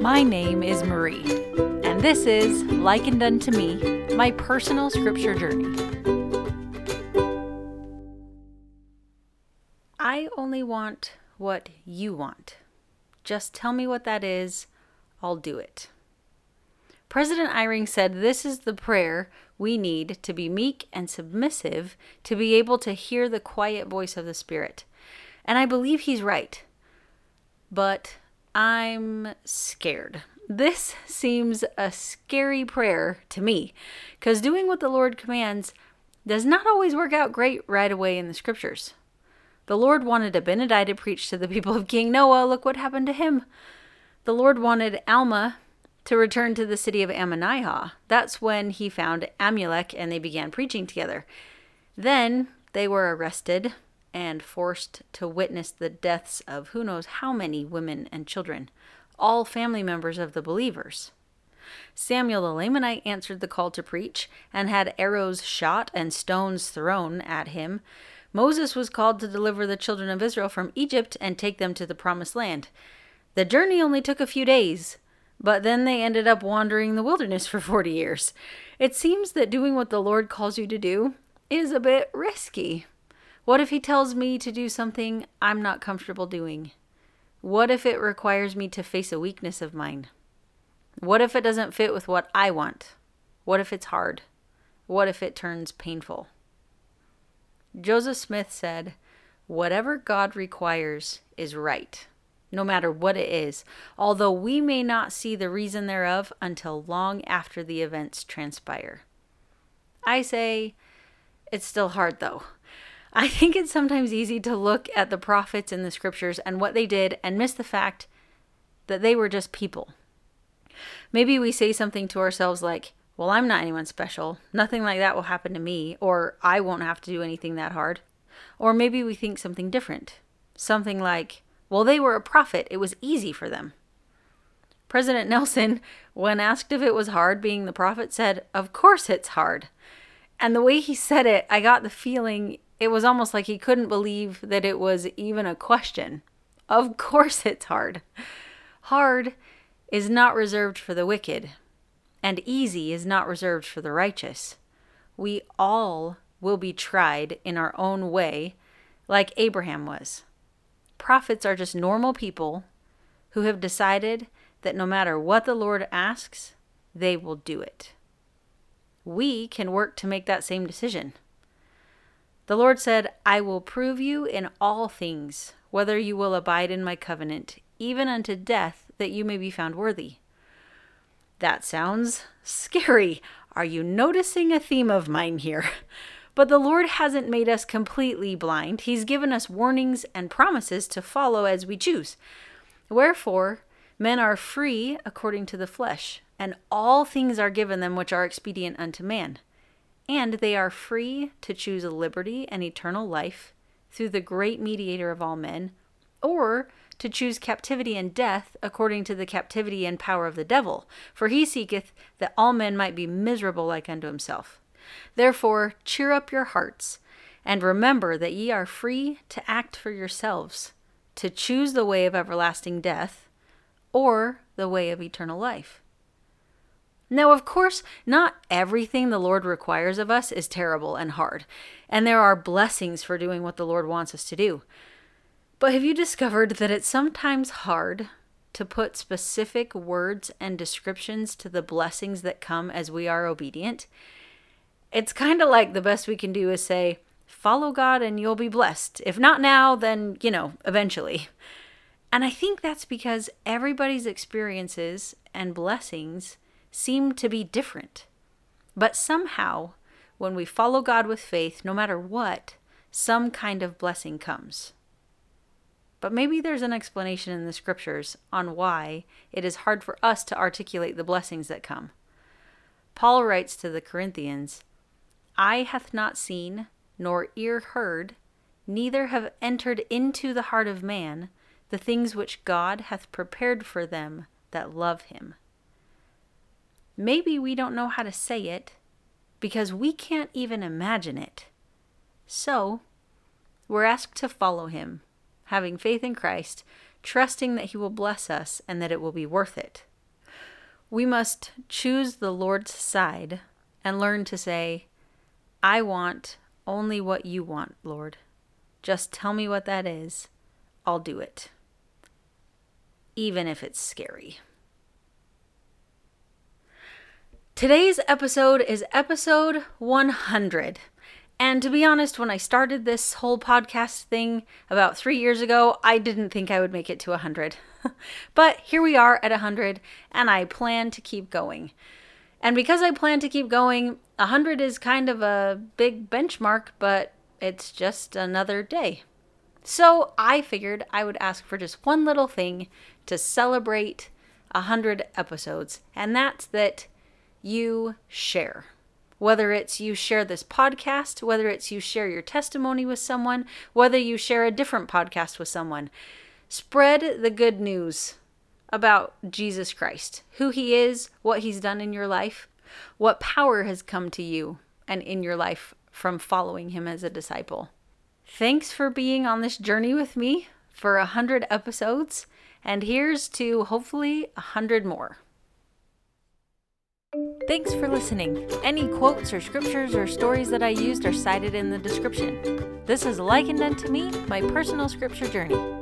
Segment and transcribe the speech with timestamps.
[0.00, 1.22] My name is Marie,
[1.84, 5.76] and this is Likened Unto Me, my personal scripture journey.
[9.98, 12.56] I only want what you want.
[13.24, 14.68] Just tell me what that is,
[15.22, 15.90] I'll do it.
[17.10, 19.28] President Eyring said this is the prayer
[19.58, 24.16] we need to be meek and submissive to be able to hear the quiet voice
[24.16, 24.84] of the Spirit.
[25.44, 26.64] And I believe he's right.
[27.70, 28.16] But
[28.54, 30.22] I'm scared.
[30.48, 33.72] This seems a scary prayer to me
[34.18, 35.72] because doing what the Lord commands
[36.26, 38.94] does not always work out great right away in the scriptures.
[39.66, 42.46] The Lord wanted Abinadi to preach to the people of King Noah.
[42.46, 43.44] Look what happened to him.
[44.24, 45.58] The Lord wanted Alma
[46.06, 47.92] to return to the city of Ammonihah.
[48.08, 51.24] That's when he found Amulek and they began preaching together.
[51.96, 53.74] Then they were arrested
[54.12, 58.70] and forced to witness the deaths of who knows how many women and children,
[59.18, 61.12] all family members of the believers.
[61.94, 67.20] Samuel the Lamanite answered the call to preach and had arrows shot and stones thrown
[67.20, 67.80] at him.
[68.32, 71.86] Moses was called to deliver the children of Israel from Egypt and take them to
[71.86, 72.68] the promised land.
[73.34, 74.98] The journey only took a few days,
[75.40, 78.32] but then they ended up wandering the wilderness for 40 years.
[78.78, 81.14] It seems that doing what the Lord calls you to do
[81.48, 82.86] is a bit risky.
[83.44, 86.72] What if He tells me to do something I'm not comfortable doing?
[87.40, 90.08] What if it requires me to face a weakness of mine?
[91.00, 92.94] What if it doesn't fit with what I want?
[93.44, 94.22] What if it's hard?
[94.86, 96.28] What if it turns painful?
[97.80, 98.94] Joseph Smith said,
[99.46, 102.06] Whatever God requires is right,
[102.52, 103.64] no matter what it is,
[103.98, 109.02] although we may not see the reason thereof until long after the events transpire.
[110.04, 110.74] I say,
[111.50, 112.42] it's still hard though.
[113.12, 116.74] I think it's sometimes easy to look at the prophets in the scriptures and what
[116.74, 118.06] they did and miss the fact
[118.86, 119.88] that they were just people.
[121.12, 124.38] Maybe we say something to ourselves like, Well, I'm not anyone special.
[124.52, 127.72] Nothing like that will happen to me, or I won't have to do anything that
[127.72, 128.00] hard.
[128.58, 130.20] Or maybe we think something different.
[130.54, 132.68] Something like, Well, they were a prophet.
[132.70, 133.72] It was easy for them.
[134.88, 135.80] President Nelson,
[136.14, 139.68] when asked if it was hard being the prophet, said, Of course it's hard.
[140.38, 143.58] And the way he said it, I got the feeling it was almost like he
[143.58, 146.22] couldn't believe that it was even a question.
[146.68, 148.00] Of course, it's hard.
[148.82, 149.34] Hard
[149.92, 151.50] is not reserved for the wicked,
[152.22, 154.56] and easy is not reserved for the righteous.
[155.16, 158.54] We all will be tried in our own way,
[159.06, 160.24] like Abraham was.
[160.96, 162.64] Prophets are just normal people
[163.30, 164.26] who have decided
[164.62, 166.54] that no matter what the Lord asks,
[166.94, 167.92] they will do it.
[169.04, 171.14] We can work to make that same decision.
[172.50, 176.82] The Lord said, I will prove you in all things, whether you will abide in
[176.82, 180.14] my covenant, even unto death, that you may be found worthy.
[181.38, 183.22] That sounds scary.
[183.54, 185.70] Are you noticing a theme of mine here?
[186.34, 188.80] But the Lord hasn't made us completely blind.
[188.80, 192.16] He's given us warnings and promises to follow as we choose.
[192.88, 193.60] Wherefore,
[193.96, 198.24] men are free according to the flesh, and all things are given them which are
[198.24, 199.38] expedient unto man
[200.10, 203.54] and they are free to choose a liberty and eternal life
[203.92, 205.70] through the great mediator of all men,
[206.20, 210.88] or to choose captivity and death according to the captivity and power of the devil,
[211.14, 214.60] for he seeketh that all men might be miserable like unto himself.
[215.14, 216.98] Therefore, cheer up your hearts,
[217.44, 220.72] and remember that ye are free to act for yourselves,
[221.14, 223.28] to choose the way of everlasting death,
[223.92, 225.79] or the way of eternal life.
[227.12, 231.44] Now, of course, not everything the Lord requires of us is terrible and hard,
[231.88, 234.62] and there are blessings for doing what the Lord wants us to do.
[235.58, 238.08] But have you discovered that it's sometimes hard
[238.52, 243.88] to put specific words and descriptions to the blessings that come as we are obedient?
[244.92, 248.36] It's kind of like the best we can do is say, follow God and you'll
[248.36, 249.02] be blessed.
[249.04, 251.28] If not now, then, you know, eventually.
[252.12, 256.36] And I think that's because everybody's experiences and blessings
[256.70, 258.06] seem to be different.
[258.76, 259.72] But somehow,
[260.18, 262.54] when we follow God with faith, no matter what,
[262.90, 264.72] some kind of blessing comes.
[266.00, 270.24] But maybe there's an explanation in the scriptures on why it is hard for us
[270.24, 271.90] to articulate the blessings that come.
[272.94, 274.62] Paul writes to the Corinthians
[275.36, 276.66] Eye hath not seen,
[276.98, 278.16] nor ear heard,
[278.66, 281.28] neither have entered into the heart of man
[281.70, 285.34] the things which God hath prepared for them that love him.
[287.00, 288.72] Maybe we don't know how to say it
[289.40, 291.46] because we can't even imagine it.
[292.26, 292.80] So,
[293.68, 295.00] we're asked to follow him,
[295.44, 296.62] having faith in Christ,
[297.02, 299.84] trusting that he will bless us and that it will be worth it.
[300.90, 303.40] We must choose the Lord's side
[303.82, 304.84] and learn to say,
[305.62, 306.36] I want
[306.66, 308.18] only what you want, Lord.
[308.82, 310.28] Just tell me what that is.
[310.84, 311.48] I'll do it.
[313.16, 314.40] Even if it's scary.
[317.60, 320.80] Today's episode is episode 100.
[321.38, 325.76] And to be honest, when I started this whole podcast thing about three years ago,
[325.84, 327.56] I didn't think I would make it to 100.
[328.34, 329.78] but here we are at 100,
[330.10, 331.72] and I plan to keep going.
[332.40, 337.12] And because I plan to keep going, 100 is kind of a big benchmark, but
[337.42, 339.02] it's just another day.
[339.64, 342.68] So I figured I would ask for just one little thing
[343.04, 344.08] to celebrate
[344.52, 346.86] 100 episodes, and that's that
[347.42, 348.66] you share.
[349.18, 353.98] Whether it's you share this podcast, whether it's you share your testimony with someone, whether
[353.98, 355.90] you share a different podcast with someone,
[356.48, 358.14] spread the good news
[358.72, 362.48] about Jesus Christ, who he is, what he's done in your life,
[362.96, 364.58] what power has come to you
[364.88, 367.68] and in your life from following him as a disciple.
[368.26, 372.26] Thanks for being on this journey with me for a hundred episodes,
[372.64, 375.18] and here's to hopefully a hundred more.
[377.50, 378.48] Thanks for listening.
[378.62, 382.80] Any quotes or scriptures or stories that I used are cited in the description.
[382.86, 385.79] This is likened unto me, my personal scripture journey.